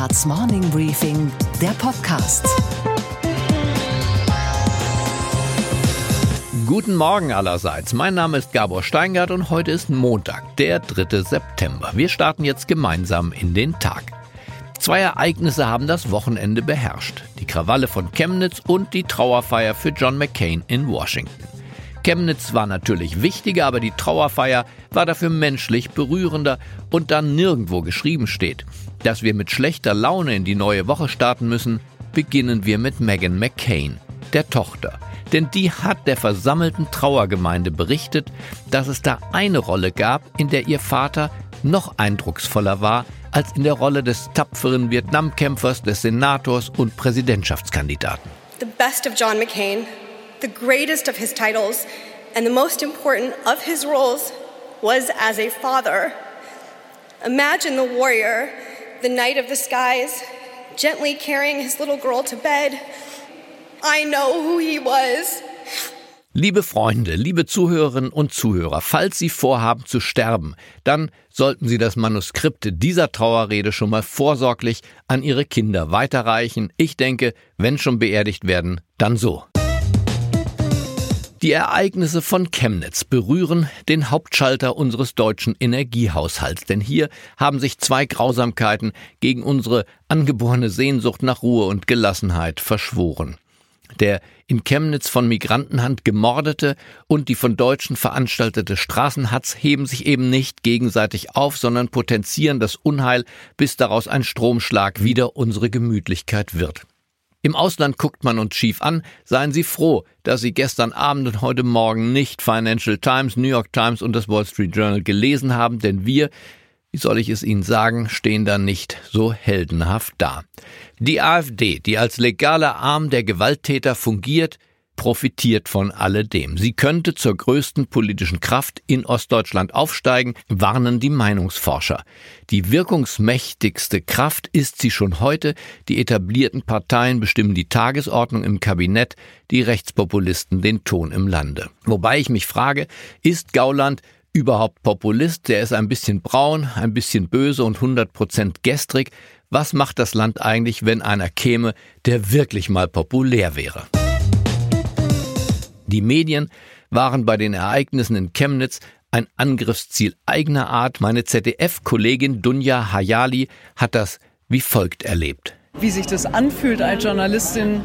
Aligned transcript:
Handelsblatts 0.00 0.24
Morning 0.24 0.70
Briefing, 0.70 1.30
der 1.60 1.72
Podcast. 1.72 2.46
Guten 6.66 6.96
Morgen 6.96 7.32
allerseits. 7.32 7.92
Mein 7.92 8.14
Name 8.14 8.38
ist 8.38 8.54
Gabor 8.54 8.82
Steingart 8.82 9.30
und 9.30 9.50
heute 9.50 9.70
ist 9.72 9.90
Montag, 9.90 10.56
der 10.56 10.78
3. 10.78 11.22
September. 11.22 11.90
Wir 11.92 12.08
starten 12.08 12.44
jetzt 12.44 12.66
gemeinsam 12.66 13.32
in 13.32 13.52
den 13.52 13.78
Tag. 13.78 14.04
Zwei 14.78 15.00
Ereignisse 15.00 15.66
haben 15.66 15.86
das 15.86 16.10
Wochenende 16.10 16.62
beherrscht. 16.62 17.22
Die 17.38 17.46
Krawalle 17.46 17.86
von 17.86 18.10
Chemnitz 18.10 18.62
und 18.66 18.94
die 18.94 19.04
Trauerfeier 19.04 19.74
für 19.74 19.90
John 19.90 20.16
McCain 20.16 20.64
in 20.66 20.88
Washington. 20.88 21.49
Chemnitz 22.02 22.54
war 22.54 22.66
natürlich 22.66 23.22
wichtiger, 23.22 23.66
aber 23.66 23.80
die 23.80 23.92
Trauerfeier 23.92 24.64
war 24.90 25.06
dafür 25.06 25.30
menschlich 25.30 25.90
berührender 25.90 26.58
und 26.90 27.10
da 27.10 27.22
nirgendwo 27.22 27.82
geschrieben 27.82 28.26
steht, 28.26 28.64
dass 29.02 29.22
wir 29.22 29.34
mit 29.34 29.50
schlechter 29.50 29.94
Laune 29.94 30.34
in 30.34 30.44
die 30.44 30.54
neue 30.54 30.86
Woche 30.86 31.08
starten 31.08 31.48
müssen, 31.48 31.80
beginnen 32.12 32.64
wir 32.64 32.78
mit 32.78 33.00
Megan 33.00 33.38
McCain, 33.38 33.98
der 34.32 34.48
Tochter. 34.48 34.98
Denn 35.32 35.48
die 35.52 35.70
hat 35.70 36.06
der 36.06 36.16
versammelten 36.16 36.90
Trauergemeinde 36.90 37.70
berichtet, 37.70 38.32
dass 38.70 38.88
es 38.88 39.02
da 39.02 39.18
eine 39.32 39.58
Rolle 39.58 39.92
gab, 39.92 40.22
in 40.38 40.48
der 40.48 40.66
ihr 40.66 40.80
Vater 40.80 41.30
noch 41.62 41.98
eindrucksvoller 41.98 42.80
war 42.80 43.04
als 43.32 43.52
in 43.52 43.62
der 43.62 43.74
Rolle 43.74 44.02
des 44.02 44.28
tapferen 44.34 44.90
Vietnamkämpfers, 44.90 45.82
des 45.82 46.02
Senators 46.02 46.68
und 46.70 46.96
Präsidentschaftskandidaten. 46.96 48.28
The 48.58 48.66
best 48.76 49.06
of 49.06 49.14
John 49.16 49.38
McCain, 49.38 49.86
the 50.40 50.48
greatest 50.48 51.08
of 51.08 51.16
his 51.16 51.32
titles, 51.32 51.86
and 52.34 52.46
the 52.46 52.50
most 52.50 52.82
important 52.82 53.34
of 53.46 53.62
his 53.62 53.84
roles 53.84 54.32
was 54.82 55.10
as 55.18 55.38
a 55.38 55.50
father. 55.50 56.12
Imagine 57.24 57.76
the 57.76 57.84
warrior, 57.84 58.50
the 59.02 59.08
knight 59.08 59.36
of 59.36 59.48
the 59.48 59.56
skies, 59.56 60.22
gently 60.76 61.14
carrying 61.14 61.60
his 61.60 61.78
little 61.78 61.96
girl 61.96 62.22
to 62.22 62.36
bed. 62.36 62.80
I 63.82 64.04
know 64.04 64.42
who 64.42 64.58
he 64.58 64.78
was. 64.78 65.42
Liebe 66.32 66.62
Freunde, 66.62 67.16
liebe 67.16 67.44
Zuhörerinnen 67.44 68.12
und 68.12 68.32
Zuhörer, 68.32 68.80
falls 68.80 69.18
Sie 69.18 69.28
vorhaben 69.28 69.84
zu 69.84 69.98
sterben, 69.98 70.54
dann 70.84 71.10
sollten 71.28 71.66
Sie 71.66 71.76
das 71.76 71.96
Manuskript 71.96 72.68
dieser 72.70 73.10
Trauerrede 73.10 73.72
schon 73.72 73.90
mal 73.90 74.02
vorsorglich 74.02 74.82
an 75.08 75.24
Ihre 75.24 75.44
Kinder 75.44 75.90
weiterreichen. 75.90 76.72
Ich 76.76 76.96
denke, 76.96 77.34
wenn 77.58 77.78
schon 77.78 77.98
beerdigt 77.98 78.46
werden, 78.46 78.80
dann 78.96 79.16
so. 79.16 79.42
Die 81.42 81.52
Ereignisse 81.52 82.20
von 82.20 82.50
Chemnitz 82.50 83.04
berühren 83.04 83.70
den 83.88 84.10
Hauptschalter 84.10 84.76
unseres 84.76 85.14
deutschen 85.14 85.56
Energiehaushalts, 85.58 86.66
denn 86.66 86.82
hier 86.82 87.08
haben 87.38 87.60
sich 87.60 87.78
zwei 87.78 88.04
Grausamkeiten 88.04 88.92
gegen 89.20 89.42
unsere 89.42 89.86
angeborene 90.08 90.68
Sehnsucht 90.68 91.22
nach 91.22 91.42
Ruhe 91.42 91.66
und 91.66 91.86
Gelassenheit 91.86 92.60
verschworen 92.60 93.38
der 93.98 94.20
in 94.46 94.64
Chemnitz 94.64 95.08
von 95.08 95.28
Migrantenhand 95.28 96.04
gemordete 96.04 96.76
und 97.06 97.28
die 97.28 97.34
von 97.34 97.56
Deutschen 97.56 97.96
veranstaltete 97.96 98.76
Straßenhatz 98.76 99.56
heben 99.58 99.86
sich 99.86 100.06
eben 100.06 100.30
nicht 100.30 100.62
gegenseitig 100.62 101.36
auf, 101.36 101.56
sondern 101.56 101.88
potenzieren 101.88 102.60
das 102.60 102.76
Unheil, 102.76 103.24
bis 103.56 103.76
daraus 103.76 104.08
ein 104.08 104.24
Stromschlag 104.24 105.02
wieder 105.02 105.36
unsere 105.36 105.70
Gemütlichkeit 105.70 106.58
wird. 106.58 106.86
Im 107.42 107.56
Ausland 107.56 107.96
guckt 107.96 108.22
man 108.22 108.38
uns 108.38 108.54
schief 108.54 108.82
an, 108.82 109.02
seien 109.24 109.52
Sie 109.52 109.62
froh, 109.62 110.04
dass 110.24 110.42
Sie 110.42 110.52
gestern 110.52 110.92
Abend 110.92 111.26
und 111.26 111.40
heute 111.40 111.62
Morgen 111.62 112.12
nicht 112.12 112.42
Financial 112.42 112.98
Times, 112.98 113.38
New 113.38 113.48
York 113.48 113.72
Times 113.72 114.02
und 114.02 114.12
das 114.12 114.28
Wall 114.28 114.44
Street 114.44 114.76
Journal 114.76 115.02
gelesen 115.02 115.54
haben, 115.54 115.78
denn 115.78 116.04
wir, 116.04 116.28
wie 116.92 116.98
soll 116.98 117.18
ich 117.18 117.30
es 117.30 117.42
Ihnen 117.42 117.62
sagen, 117.62 118.10
stehen 118.10 118.44
da 118.44 118.58
nicht 118.58 118.98
so 119.10 119.32
heldenhaft 119.32 120.12
da. 120.18 120.42
Die 120.98 121.22
AfD, 121.22 121.78
die 121.78 121.96
als 121.96 122.18
legaler 122.18 122.76
Arm 122.76 123.08
der 123.08 123.24
Gewalttäter 123.24 123.94
fungiert, 123.94 124.58
profitiert 125.00 125.70
von 125.70 125.92
alledem. 125.92 126.58
Sie 126.58 126.74
könnte 126.74 127.14
zur 127.14 127.34
größten 127.34 127.86
politischen 127.86 128.38
Kraft 128.38 128.82
in 128.86 129.06
Ostdeutschland 129.06 129.72
aufsteigen, 129.74 130.34
warnen 130.48 131.00
die 131.00 131.08
Meinungsforscher. 131.08 132.04
Die 132.50 132.70
wirkungsmächtigste 132.70 134.02
Kraft 134.02 134.50
ist 134.52 134.82
sie 134.82 134.90
schon 134.90 135.20
heute. 135.20 135.54
Die 135.88 136.02
etablierten 136.02 136.60
Parteien 136.60 137.18
bestimmen 137.18 137.54
die 137.54 137.66
Tagesordnung 137.66 138.44
im 138.44 138.60
Kabinett, 138.60 139.16
die 139.50 139.62
Rechtspopulisten 139.62 140.60
den 140.60 140.84
Ton 140.84 141.12
im 141.12 141.28
Lande. 141.28 141.70
Wobei 141.86 142.18
ich 142.18 142.28
mich 142.28 142.44
frage, 142.44 142.86
ist 143.22 143.54
Gauland 143.54 144.02
überhaupt 144.34 144.82
Populist, 144.82 145.48
der 145.48 145.62
ist 145.62 145.72
ein 145.72 145.88
bisschen 145.88 146.20
braun, 146.20 146.68
ein 146.74 146.92
bisschen 146.92 147.30
böse 147.30 147.64
und 147.64 147.78
100% 147.78 148.56
gestrig. 148.62 149.12
Was 149.48 149.72
macht 149.72 149.98
das 149.98 150.12
Land 150.12 150.42
eigentlich, 150.42 150.84
wenn 150.84 151.00
einer 151.00 151.30
käme, 151.30 151.72
der 152.04 152.32
wirklich 152.32 152.68
mal 152.68 152.86
populär 152.86 153.56
wäre? 153.56 153.86
Die 155.90 156.02
Medien 156.02 156.50
waren 156.90 157.26
bei 157.26 157.36
den 157.36 157.52
Ereignissen 157.52 158.14
in 158.14 158.32
Chemnitz 158.32 158.78
ein 159.10 159.26
Angriffsziel 159.36 160.14
eigener 160.24 160.68
Art. 160.68 161.00
Meine 161.00 161.24
ZDF-Kollegin 161.24 162.42
Dunja 162.42 162.92
Hayali 162.92 163.48
hat 163.74 163.96
das 163.96 164.20
wie 164.48 164.60
folgt 164.60 165.02
erlebt. 165.02 165.56
Wie 165.80 165.90
sich 165.90 166.06
das 166.06 166.26
anfühlt, 166.26 166.80
als 166.80 167.02
Journalistin 167.02 167.80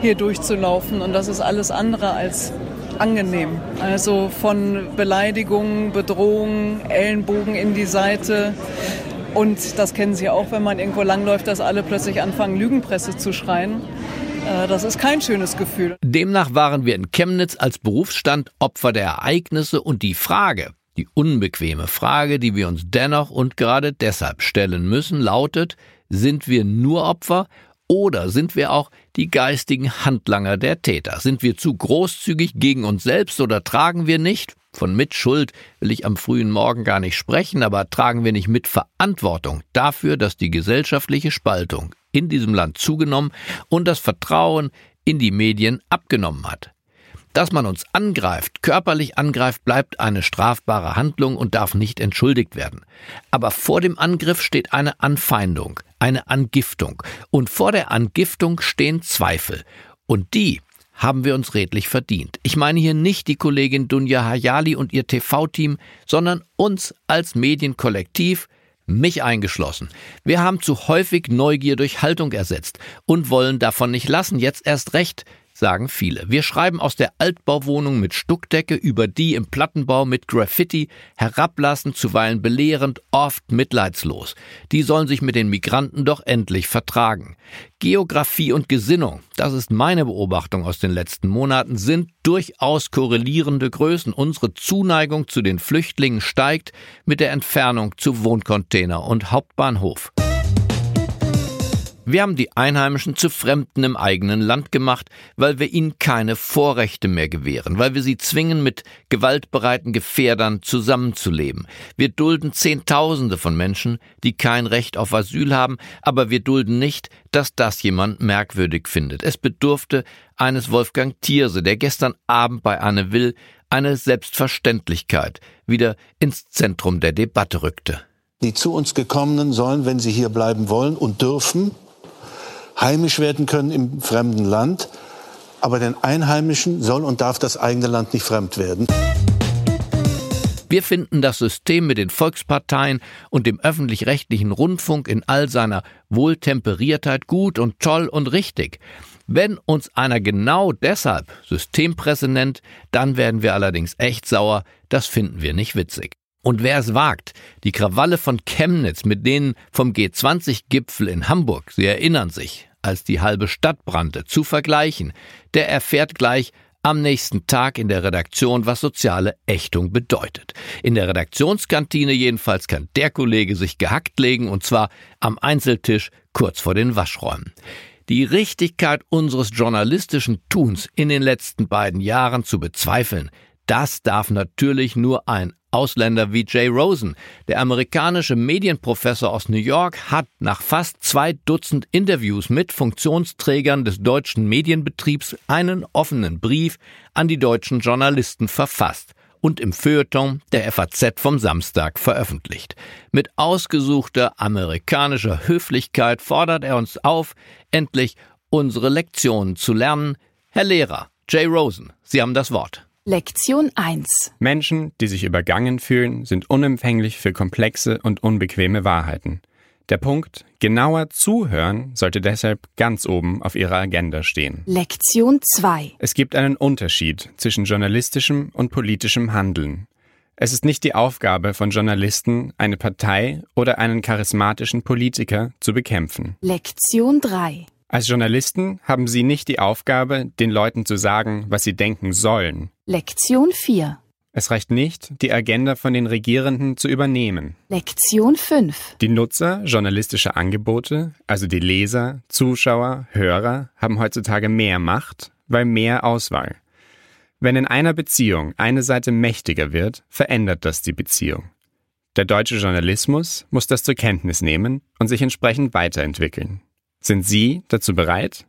hier 0.00 0.14
durchzulaufen. 0.14 1.00
Und 1.00 1.12
das 1.12 1.26
ist 1.26 1.40
alles 1.40 1.72
andere 1.72 2.12
als 2.12 2.52
angenehm. 2.98 3.60
Also 3.80 4.28
von 4.28 4.94
Beleidigungen, 4.96 5.90
Bedrohungen, 5.90 6.88
Ellenbogen 6.88 7.56
in 7.56 7.74
die 7.74 7.84
Seite. 7.84 8.54
Und 9.34 9.76
das 9.76 9.94
kennen 9.94 10.14
Sie 10.14 10.28
auch, 10.28 10.52
wenn 10.52 10.62
man 10.62 10.78
irgendwo 10.78 11.02
langläuft, 11.02 11.48
dass 11.48 11.60
alle 11.60 11.82
plötzlich 11.82 12.22
anfangen, 12.22 12.56
Lügenpresse 12.56 13.16
zu 13.16 13.32
schreien. 13.32 13.80
Äh, 14.46 14.66
das 14.68 14.84
ist 14.84 14.98
kein 14.98 15.20
schönes 15.20 15.56
Gefühl. 15.56 15.96
Demnach 16.02 16.54
waren 16.54 16.84
wir 16.84 16.94
in 16.94 17.10
Chemnitz 17.10 17.56
als 17.58 17.78
Berufsstand 17.78 18.50
Opfer 18.58 18.92
der 18.92 19.04
Ereignisse 19.04 19.82
und 19.82 20.02
die 20.02 20.14
Frage, 20.14 20.72
die 20.96 21.08
unbequeme 21.14 21.86
Frage, 21.86 22.38
die 22.38 22.54
wir 22.54 22.68
uns 22.68 22.82
dennoch 22.84 23.30
und 23.30 23.56
gerade 23.56 23.92
deshalb 23.92 24.42
stellen 24.42 24.88
müssen, 24.88 25.20
lautet, 25.20 25.76
sind 26.08 26.48
wir 26.48 26.64
nur 26.64 27.04
Opfer 27.04 27.46
oder 27.86 28.28
sind 28.28 28.54
wir 28.54 28.70
auch 28.70 28.90
die 29.16 29.30
geistigen 29.30 29.90
Handlanger 30.04 30.56
der 30.56 30.80
Täter? 30.82 31.18
Sind 31.20 31.42
wir 31.42 31.56
zu 31.56 31.76
großzügig 31.76 32.52
gegen 32.54 32.84
uns 32.84 33.02
selbst 33.02 33.40
oder 33.40 33.64
tragen 33.64 34.06
wir 34.06 34.18
nicht, 34.18 34.54
von 34.72 34.94
Mitschuld 34.94 35.52
will 35.80 35.90
ich 35.90 36.06
am 36.06 36.16
frühen 36.16 36.50
Morgen 36.50 36.84
gar 36.84 37.00
nicht 37.00 37.16
sprechen, 37.16 37.64
aber 37.64 37.90
tragen 37.90 38.24
wir 38.24 38.32
nicht 38.32 38.46
mit 38.46 38.68
Verantwortung 38.68 39.62
dafür, 39.72 40.16
dass 40.16 40.36
die 40.36 40.50
gesellschaftliche 40.50 41.32
Spaltung 41.32 41.94
in 42.12 42.28
diesem 42.28 42.54
Land 42.54 42.78
zugenommen 42.78 43.32
und 43.68 43.86
das 43.86 43.98
Vertrauen 43.98 44.70
in 45.04 45.18
die 45.18 45.30
Medien 45.30 45.82
abgenommen 45.88 46.50
hat? 46.50 46.72
Dass 47.32 47.52
man 47.52 47.64
uns 47.64 47.84
angreift, 47.92 48.62
körperlich 48.62 49.16
angreift, 49.16 49.64
bleibt 49.64 50.00
eine 50.00 50.22
strafbare 50.22 50.96
Handlung 50.96 51.36
und 51.36 51.54
darf 51.54 51.74
nicht 51.74 52.00
entschuldigt 52.00 52.56
werden. 52.56 52.80
Aber 53.30 53.52
vor 53.52 53.80
dem 53.80 53.98
Angriff 53.98 54.42
steht 54.42 54.72
eine 54.72 54.98
Anfeindung, 55.00 55.78
eine 56.00 56.28
Angiftung. 56.28 57.02
Und 57.30 57.48
vor 57.48 57.70
der 57.70 57.92
Angiftung 57.92 58.60
stehen 58.60 59.02
Zweifel. 59.02 59.62
Und 60.06 60.34
die 60.34 60.60
haben 60.92 61.24
wir 61.24 61.36
uns 61.36 61.54
redlich 61.54 61.88
verdient. 61.88 62.38
Ich 62.42 62.56
meine 62.56 62.80
hier 62.80 62.94
nicht 62.94 63.28
die 63.28 63.36
Kollegin 63.36 63.86
Dunja 63.86 64.24
Hayali 64.24 64.74
und 64.74 64.92
ihr 64.92 65.06
TV-Team, 65.06 65.78
sondern 66.06 66.42
uns 66.56 66.94
als 67.06 67.36
Medienkollektiv, 67.36 68.48
mich 68.98 69.22
eingeschlossen. 69.22 69.88
Wir 70.24 70.42
haben 70.42 70.60
zu 70.60 70.88
häufig 70.88 71.28
Neugier 71.28 71.76
durch 71.76 72.02
Haltung 72.02 72.32
ersetzt 72.32 72.78
und 73.06 73.30
wollen 73.30 73.58
davon 73.58 73.90
nicht 73.90 74.08
lassen, 74.08 74.38
jetzt 74.38 74.66
erst 74.66 74.94
recht, 74.94 75.24
sagen 75.60 75.88
viele. 75.88 76.24
Wir 76.26 76.42
schreiben 76.42 76.80
aus 76.80 76.96
der 76.96 77.12
Altbauwohnung 77.18 78.00
mit 78.00 78.14
Stuckdecke 78.14 78.74
über 78.74 79.06
die 79.06 79.36
im 79.36 79.46
Plattenbau 79.46 80.04
mit 80.04 80.26
Graffiti, 80.26 80.88
herablassend, 81.16 81.96
zuweilen 81.96 82.42
belehrend, 82.42 83.00
oft 83.12 83.52
mitleidslos. 83.52 84.34
Die 84.72 84.82
sollen 84.82 85.06
sich 85.06 85.22
mit 85.22 85.36
den 85.36 85.48
Migranten 85.48 86.04
doch 86.04 86.22
endlich 86.26 86.66
vertragen. 86.66 87.36
Geografie 87.78 88.52
und 88.52 88.68
Gesinnung, 88.68 89.20
das 89.36 89.52
ist 89.52 89.70
meine 89.70 90.04
Beobachtung 90.04 90.64
aus 90.64 90.80
den 90.80 90.90
letzten 90.90 91.28
Monaten, 91.28 91.76
sind 91.76 92.10
durchaus 92.24 92.90
korrelierende 92.90 93.70
Größen. 93.70 94.12
Unsere 94.12 94.52
Zuneigung 94.54 95.28
zu 95.28 95.42
den 95.42 95.58
Flüchtlingen 95.60 96.20
steigt 96.20 96.72
mit 97.04 97.20
der 97.20 97.30
Entfernung 97.30 97.94
zu 97.96 98.24
Wohncontainer 98.24 99.04
und 99.04 99.30
Hauptbahnhof. 99.30 100.12
Wir 102.12 102.22
haben 102.22 102.34
die 102.34 102.56
Einheimischen 102.56 103.14
zu 103.14 103.30
Fremden 103.30 103.84
im 103.84 103.96
eigenen 103.96 104.40
Land 104.40 104.72
gemacht, 104.72 105.10
weil 105.36 105.60
wir 105.60 105.72
ihnen 105.72 106.00
keine 106.00 106.34
Vorrechte 106.34 107.06
mehr 107.06 107.28
gewähren, 107.28 107.78
weil 107.78 107.94
wir 107.94 108.02
sie 108.02 108.16
zwingen, 108.16 108.64
mit 108.64 108.82
gewaltbereiten 109.10 109.92
Gefährdern 109.92 110.60
zusammenzuleben. 110.60 111.68
Wir 111.96 112.08
dulden 112.08 112.52
Zehntausende 112.52 113.38
von 113.38 113.56
Menschen, 113.56 113.98
die 114.24 114.36
kein 114.36 114.66
Recht 114.66 114.96
auf 114.96 115.14
Asyl 115.14 115.54
haben, 115.54 115.76
aber 116.02 116.30
wir 116.30 116.40
dulden 116.40 116.80
nicht, 116.80 117.10
dass 117.30 117.54
das 117.54 117.80
jemand 117.84 118.20
merkwürdig 118.20 118.88
findet. 118.88 119.22
Es 119.22 119.38
bedurfte 119.38 120.02
eines 120.34 120.72
Wolfgang 120.72 121.14
Thierse, 121.20 121.62
der 121.62 121.76
gestern 121.76 122.14
Abend 122.26 122.64
bei 122.64 122.80
Anne 122.80 123.12
Will 123.12 123.36
eine 123.68 123.96
Selbstverständlichkeit 123.96 125.38
wieder 125.64 125.94
ins 126.18 126.48
Zentrum 126.48 126.98
der 126.98 127.12
Debatte 127.12 127.62
rückte. 127.62 128.00
Die 128.42 128.52
zu 128.52 128.74
uns 128.74 128.94
gekommenen 128.94 129.52
sollen, 129.52 129.84
wenn 129.84 130.00
sie 130.00 130.10
hier 130.10 130.28
bleiben 130.28 130.68
wollen 130.68 130.96
und 130.96 131.22
dürfen, 131.22 131.70
heimisch 132.80 133.18
werden 133.18 133.46
können 133.46 133.70
im 133.70 134.00
fremden 134.00 134.44
Land. 134.44 134.88
Aber 135.60 135.78
den 135.78 135.94
Einheimischen 136.02 136.82
soll 136.82 137.04
und 137.04 137.20
darf 137.20 137.38
das 137.38 137.56
eigene 137.56 137.86
Land 137.86 138.14
nicht 138.14 138.22
fremd 138.22 138.56
werden. 138.56 138.86
Wir 140.70 140.84
finden 140.84 141.20
das 141.20 141.38
System 141.38 141.88
mit 141.88 141.98
den 141.98 142.10
Volksparteien 142.10 143.00
und 143.28 143.46
dem 143.48 143.58
öffentlich-rechtlichen 143.58 144.52
Rundfunk 144.52 145.08
in 145.08 145.24
all 145.26 145.48
seiner 145.48 145.82
Wohltemperiertheit 146.10 147.26
gut 147.26 147.58
und 147.58 147.80
toll 147.80 148.06
und 148.06 148.28
richtig. 148.28 148.78
Wenn 149.26 149.58
uns 149.58 149.90
einer 149.96 150.20
genau 150.20 150.70
deshalb 150.72 151.26
Systempresse 151.44 152.28
nennt, 152.28 152.62
dann 152.92 153.16
werden 153.16 153.42
wir 153.42 153.54
allerdings 153.54 153.94
echt 153.98 154.26
sauer, 154.26 154.62
das 154.88 155.06
finden 155.06 155.42
wir 155.42 155.54
nicht 155.54 155.74
witzig. 155.74 156.12
Und 156.42 156.62
wer 156.62 156.78
es 156.78 156.94
wagt, 156.94 157.32
die 157.64 157.72
Krawalle 157.72 158.16
von 158.16 158.40
Chemnitz 158.46 159.04
mit 159.04 159.26
denen 159.26 159.54
vom 159.72 159.92
G20-Gipfel 159.92 161.08
in 161.08 161.28
Hamburg, 161.28 161.72
Sie 161.72 161.84
erinnern 161.84 162.30
sich, 162.30 162.69
als 162.82 163.04
die 163.04 163.20
halbe 163.20 163.48
Stadt 163.48 163.84
brannte, 163.84 164.24
zu 164.24 164.44
vergleichen, 164.44 165.12
der 165.54 165.68
erfährt 165.68 166.14
gleich, 166.14 166.52
am 166.82 167.02
nächsten 167.02 167.46
Tag 167.46 167.78
in 167.78 167.88
der 167.88 168.02
Redaktion, 168.02 168.64
was 168.64 168.80
soziale 168.80 169.36
Ächtung 169.46 169.92
bedeutet. 169.92 170.54
In 170.82 170.94
der 170.94 171.08
Redaktionskantine 171.08 172.12
jedenfalls 172.12 172.68
kann 172.68 172.88
der 172.96 173.10
Kollege 173.10 173.54
sich 173.54 173.76
gehackt 173.76 174.18
legen 174.18 174.48
und 174.48 174.62
zwar 174.62 174.88
am 175.20 175.38
Einzeltisch 175.38 176.10
kurz 176.32 176.60
vor 176.60 176.74
den 176.74 176.96
Waschräumen. 176.96 177.52
Die 178.08 178.24
Richtigkeit 178.24 179.02
unseres 179.10 179.50
journalistischen 179.52 180.40
Tuns 180.48 180.88
in 180.94 181.08
den 181.08 181.22
letzten 181.22 181.68
beiden 181.68 182.00
Jahren 182.00 182.44
zu 182.44 182.58
bezweifeln, 182.58 183.30
das 183.66 184.02
darf 184.02 184.30
natürlich 184.30 184.96
nur 184.96 185.28
ein 185.28 185.52
Ausländer 185.70 186.32
wie 186.32 186.44
Jay 186.46 186.66
Rosen. 186.66 187.16
Der 187.48 187.60
amerikanische 187.60 188.36
Medienprofessor 188.36 189.30
aus 189.30 189.48
New 189.48 189.56
York 189.56 190.10
hat 190.10 190.26
nach 190.38 190.62
fast 190.62 191.02
zwei 191.02 191.34
Dutzend 191.44 191.86
Interviews 191.92 192.50
mit 192.50 192.72
Funktionsträgern 192.72 193.84
des 193.84 193.98
deutschen 193.98 194.46
Medienbetriebs 194.48 195.36
einen 195.46 195.84
offenen 195.92 196.40
Brief 196.40 196.76
an 197.14 197.28
die 197.28 197.38
deutschen 197.38 197.80
Journalisten 197.80 198.48
verfasst 198.48 199.12
und 199.40 199.60
im 199.60 199.72
Feuilleton 199.72 200.42
der 200.52 200.70
FAZ 200.70 201.14
vom 201.16 201.38
Samstag 201.38 201.98
veröffentlicht. 201.98 202.74
Mit 203.12 203.30
ausgesuchter 203.36 204.38
amerikanischer 204.40 205.46
Höflichkeit 205.46 206.20
fordert 206.20 206.64
er 206.64 206.76
uns 206.76 206.98
auf, 206.98 207.34
endlich 207.70 208.16
unsere 208.50 208.88
Lektionen 208.88 209.56
zu 209.56 209.72
lernen. 209.72 210.16
Herr 210.50 210.64
Lehrer, 210.64 211.08
Jay 211.28 211.46
Rosen, 211.46 211.92
Sie 212.02 212.20
haben 212.20 212.34
das 212.34 212.50
Wort. 212.50 212.89
Lektion 213.06 213.70
1 213.76 214.34
Menschen, 214.40 214.92
die 215.00 215.06
sich 215.06 215.24
übergangen 215.24 215.78
fühlen, 215.78 216.26
sind 216.26 216.50
unempfänglich 216.50 217.16
für 217.16 217.32
komplexe 217.32 217.98
und 218.02 218.22
unbequeme 218.22 218.84
Wahrheiten. 218.84 219.40
Der 219.88 219.96
Punkt 219.96 220.44
genauer 220.58 221.08
zuhören 221.08 221.92
sollte 221.94 222.20
deshalb 222.20 222.68
ganz 222.76 223.06
oben 223.06 223.42
auf 223.42 223.54
ihrer 223.54 223.76
Agenda 223.76 224.22
stehen. 224.22 224.64
Lektion 224.66 225.40
2 225.42 225.92
Es 225.98 226.12
gibt 226.12 226.36
einen 226.36 226.56
Unterschied 226.56 227.30
zwischen 227.38 227.64
journalistischem 227.64 228.50
und 228.52 228.70
politischem 228.70 229.32
Handeln. 229.32 229.86
Es 230.36 230.52
ist 230.52 230.66
nicht 230.66 230.84
die 230.84 230.94
Aufgabe 230.94 231.54
von 231.54 231.70
Journalisten, 231.70 232.52
eine 232.58 232.76
Partei 232.76 233.42
oder 233.56 233.78
einen 233.78 234.02
charismatischen 234.02 234.82
Politiker 234.82 235.52
zu 235.60 235.72
bekämpfen. 235.72 236.36
Lektion 236.42 237.22
3 237.22 237.64
Als 237.88 238.08
Journalisten 238.08 238.78
haben 238.84 239.08
sie 239.08 239.22
nicht 239.22 239.48
die 239.48 239.58
Aufgabe, 239.58 240.30
den 240.38 240.50
Leuten 240.50 240.84
zu 240.84 240.98
sagen, 240.98 241.46
was 241.48 241.64
sie 241.64 241.74
denken 241.74 242.12
sollen. 242.12 242.70
Lektion 242.90 243.52
4 243.52 244.00
Es 244.32 244.50
reicht 244.50 244.72
nicht, 244.72 245.12
die 245.22 245.32
Agenda 245.32 245.76
von 245.76 245.94
den 245.94 246.08
Regierenden 246.08 246.76
zu 246.76 246.88
übernehmen. 246.88 247.54
Lektion 247.68 248.34
5 248.34 248.96
Die 249.00 249.08
Nutzer 249.08 249.62
journalistischer 249.62 250.36
Angebote, 250.36 251.14
also 251.28 251.46
die 251.46 251.60
Leser, 251.60 252.24
Zuschauer, 252.26 253.06
Hörer, 253.12 253.70
haben 253.76 254.00
heutzutage 254.00 254.48
mehr 254.48 254.80
Macht, 254.80 255.30
weil 255.46 255.66
mehr 255.66 256.02
Auswahl. 256.02 256.56
Wenn 257.38 257.54
in 257.54 257.68
einer 257.68 257.92
Beziehung 257.92 258.54
eine 258.56 258.82
Seite 258.82 259.12
mächtiger 259.12 259.72
wird, 259.72 260.02
verändert 260.08 260.64
das 260.64 260.82
die 260.82 260.92
Beziehung. 260.92 261.44
Der 262.16 262.24
deutsche 262.24 262.56
Journalismus 262.56 263.46
muss 263.50 263.68
das 263.68 263.84
zur 263.84 263.94
Kenntnis 263.94 264.42
nehmen 264.42 264.82
und 264.98 265.06
sich 265.06 265.22
entsprechend 265.22 265.74
weiterentwickeln. 265.74 266.60
Sind 267.00 267.24
Sie 267.24 267.62
dazu 267.68 267.94
bereit? 267.94 268.46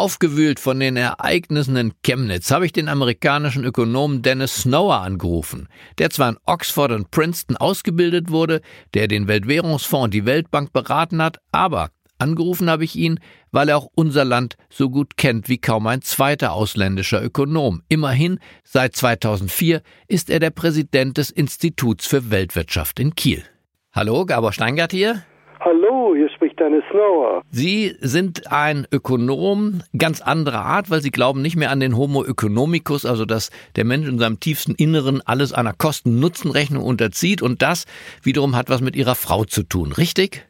Aufgewühlt 0.00 0.60
von 0.60 0.80
den 0.80 0.96
Ereignissen 0.96 1.76
in 1.76 1.92
Chemnitz 2.02 2.50
habe 2.50 2.64
ich 2.64 2.72
den 2.72 2.88
amerikanischen 2.88 3.64
Ökonomen 3.64 4.22
Dennis 4.22 4.62
Snower 4.62 5.02
angerufen, 5.02 5.68
der 5.98 6.08
zwar 6.08 6.30
in 6.30 6.38
Oxford 6.46 6.92
und 6.92 7.10
Princeton 7.10 7.58
ausgebildet 7.58 8.30
wurde, 8.30 8.62
der 8.94 9.08
den 9.08 9.28
Weltwährungsfonds 9.28 10.04
und 10.06 10.14
die 10.14 10.24
Weltbank 10.24 10.72
beraten 10.72 11.20
hat, 11.20 11.36
aber 11.52 11.90
angerufen 12.16 12.70
habe 12.70 12.84
ich 12.84 12.96
ihn, 12.96 13.20
weil 13.52 13.68
er 13.68 13.76
auch 13.76 13.90
unser 13.94 14.24
Land 14.24 14.56
so 14.70 14.88
gut 14.88 15.18
kennt 15.18 15.50
wie 15.50 15.58
kaum 15.58 15.86
ein 15.86 16.00
zweiter 16.00 16.54
ausländischer 16.54 17.22
Ökonom. 17.22 17.82
Immerhin, 17.90 18.38
seit 18.64 18.96
2004 18.96 19.82
ist 20.08 20.30
er 20.30 20.40
der 20.40 20.48
Präsident 20.48 21.18
des 21.18 21.28
Instituts 21.28 22.06
für 22.06 22.30
Weltwirtschaft 22.30 23.00
in 23.00 23.14
Kiel. 23.14 23.44
Hallo, 23.92 24.24
Gabor 24.24 24.54
Steingart 24.54 24.92
hier. 24.92 25.24
Dennis 26.60 26.84
Snower. 26.90 27.42
Sie 27.50 27.96
sind 28.00 28.52
ein 28.52 28.86
Ökonom 28.92 29.80
ganz 29.96 30.20
anderer 30.20 30.60
Art, 30.60 30.90
weil 30.90 31.00
Sie 31.00 31.10
glauben 31.10 31.40
nicht 31.40 31.56
mehr 31.56 31.70
an 31.70 31.80
den 31.80 31.96
Homo 31.96 32.22
economicus, 32.24 33.06
also 33.06 33.24
dass 33.24 33.50
der 33.76 33.84
Mensch 33.84 34.06
in 34.06 34.18
seinem 34.18 34.38
tiefsten 34.38 34.74
Inneren 34.76 35.22
alles 35.24 35.52
einer 35.52 35.72
Kosten-Nutzen-Rechnung 35.72 36.84
unterzieht 36.84 37.42
und 37.42 37.62
das 37.62 37.86
wiederum 38.22 38.54
hat 38.56 38.68
was 38.68 38.82
mit 38.82 38.94
Ihrer 38.94 39.14
Frau 39.14 39.44
zu 39.44 39.62
tun, 39.62 39.92
richtig? 39.92 40.46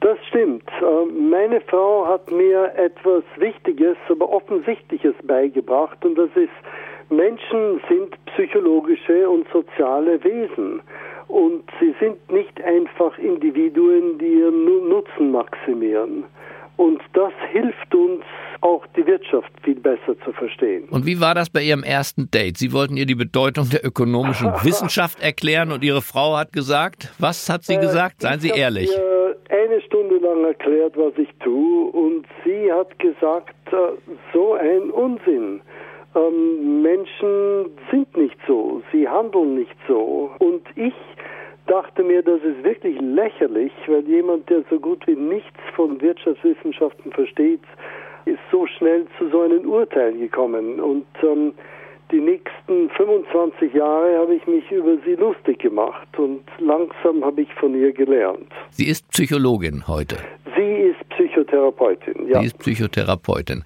Das 0.00 0.18
stimmt. 0.28 0.68
Ähm, 0.82 1.30
Meine 1.30 1.60
Frau 1.62 2.06
hat 2.06 2.30
mir 2.30 2.72
etwas 2.76 3.22
Wichtiges, 3.36 3.96
aber 4.10 4.30
Offensichtliches 4.30 5.14
beigebracht 5.24 6.04
und 6.04 6.16
das 6.16 6.30
ist, 6.34 6.50
Menschen 7.08 7.80
sind 7.88 8.16
psychologische 8.26 9.28
und 9.28 9.46
soziale 9.52 10.22
Wesen. 10.24 10.82
Und 11.32 11.62
sie 11.80 11.94
sind 11.98 12.30
nicht 12.30 12.62
einfach 12.62 13.16
Individuen, 13.18 14.18
die 14.18 14.26
ihren 14.40 14.64
Nu- 14.66 14.84
Nutzen 14.86 15.30
maximieren. 15.32 16.24
Und 16.76 17.00
das 17.14 17.32
hilft 17.52 17.94
uns 17.94 18.22
auch 18.60 18.84
die 18.96 19.06
Wirtschaft 19.06 19.50
viel 19.62 19.76
besser 19.76 20.14
zu 20.24 20.32
verstehen. 20.32 20.88
Und 20.90 21.06
wie 21.06 21.20
war 21.20 21.34
das 21.34 21.48
bei 21.48 21.62
Ihrem 21.62 21.82
ersten 21.84 22.30
Date? 22.30 22.58
Sie 22.58 22.72
wollten 22.72 22.96
ihr 22.96 23.06
die 23.06 23.14
Bedeutung 23.14 23.68
der 23.70 23.84
ökonomischen 23.84 24.50
Wissenschaft 24.62 25.22
erklären 25.22 25.72
und 25.72 25.82
Ihre 25.82 26.02
Frau 26.02 26.36
hat 26.36 26.52
gesagt, 26.52 27.12
was 27.18 27.48
hat 27.48 27.62
sie 27.64 27.76
gesagt? 27.78 28.20
Seien 28.20 28.40
Sie 28.40 28.50
Äh, 28.50 28.52
ich 28.54 28.58
ehrlich. 28.60 28.90
Eine 29.48 29.80
Stunde 29.82 30.16
lang 30.18 30.44
erklärt, 30.44 30.96
was 30.96 31.12
ich 31.18 31.28
tue, 31.42 31.90
und 31.92 32.26
sie 32.44 32.70
hat 32.72 32.98
gesagt, 32.98 33.54
äh, 33.72 33.76
so 34.34 34.54
ein 34.54 34.90
Unsinn. 34.90 35.60
Ähm, 36.14 36.82
Menschen 36.82 37.70
sind 37.90 38.14
nicht 38.16 38.36
so, 38.46 38.82
sie 38.92 39.08
handeln 39.08 39.54
nicht 39.54 39.74
so. 39.88 40.30
Und 40.40 40.62
ich 40.76 40.92
dachte 41.66 42.02
mir, 42.02 42.22
das 42.22 42.40
ist 42.42 42.64
wirklich 42.64 43.00
lächerlich, 43.00 43.72
weil 43.86 44.06
jemand, 44.08 44.48
der 44.50 44.64
so 44.70 44.78
gut 44.78 45.06
wie 45.06 45.16
nichts 45.16 45.60
von 45.74 46.00
Wirtschaftswissenschaften 46.00 47.12
versteht, 47.12 47.60
ist 48.24 48.40
so 48.50 48.66
schnell 48.66 49.06
zu 49.18 49.28
so 49.30 49.42
einem 49.42 49.68
Urteil 49.68 50.16
gekommen. 50.16 50.80
Und 50.80 51.06
ähm, 51.22 51.54
die 52.12 52.20
nächsten 52.20 52.90
25 52.90 53.72
Jahre 53.72 54.18
habe 54.18 54.34
ich 54.34 54.46
mich 54.46 54.70
über 54.70 54.96
sie 55.04 55.14
lustig 55.14 55.60
gemacht 55.60 56.06
und 56.18 56.42
langsam 56.58 57.24
habe 57.24 57.42
ich 57.42 57.52
von 57.54 57.74
ihr 57.74 57.92
gelernt. 57.92 58.52
Sie 58.70 58.86
ist 58.86 59.08
Psychologin 59.10 59.88
heute. 59.88 60.18
Sie 60.54 60.90
ist 60.90 61.08
Psychotherapeutin, 61.08 62.28
ja. 62.28 62.40
Sie 62.40 62.46
ist 62.46 62.58
Psychotherapeutin. 62.58 63.64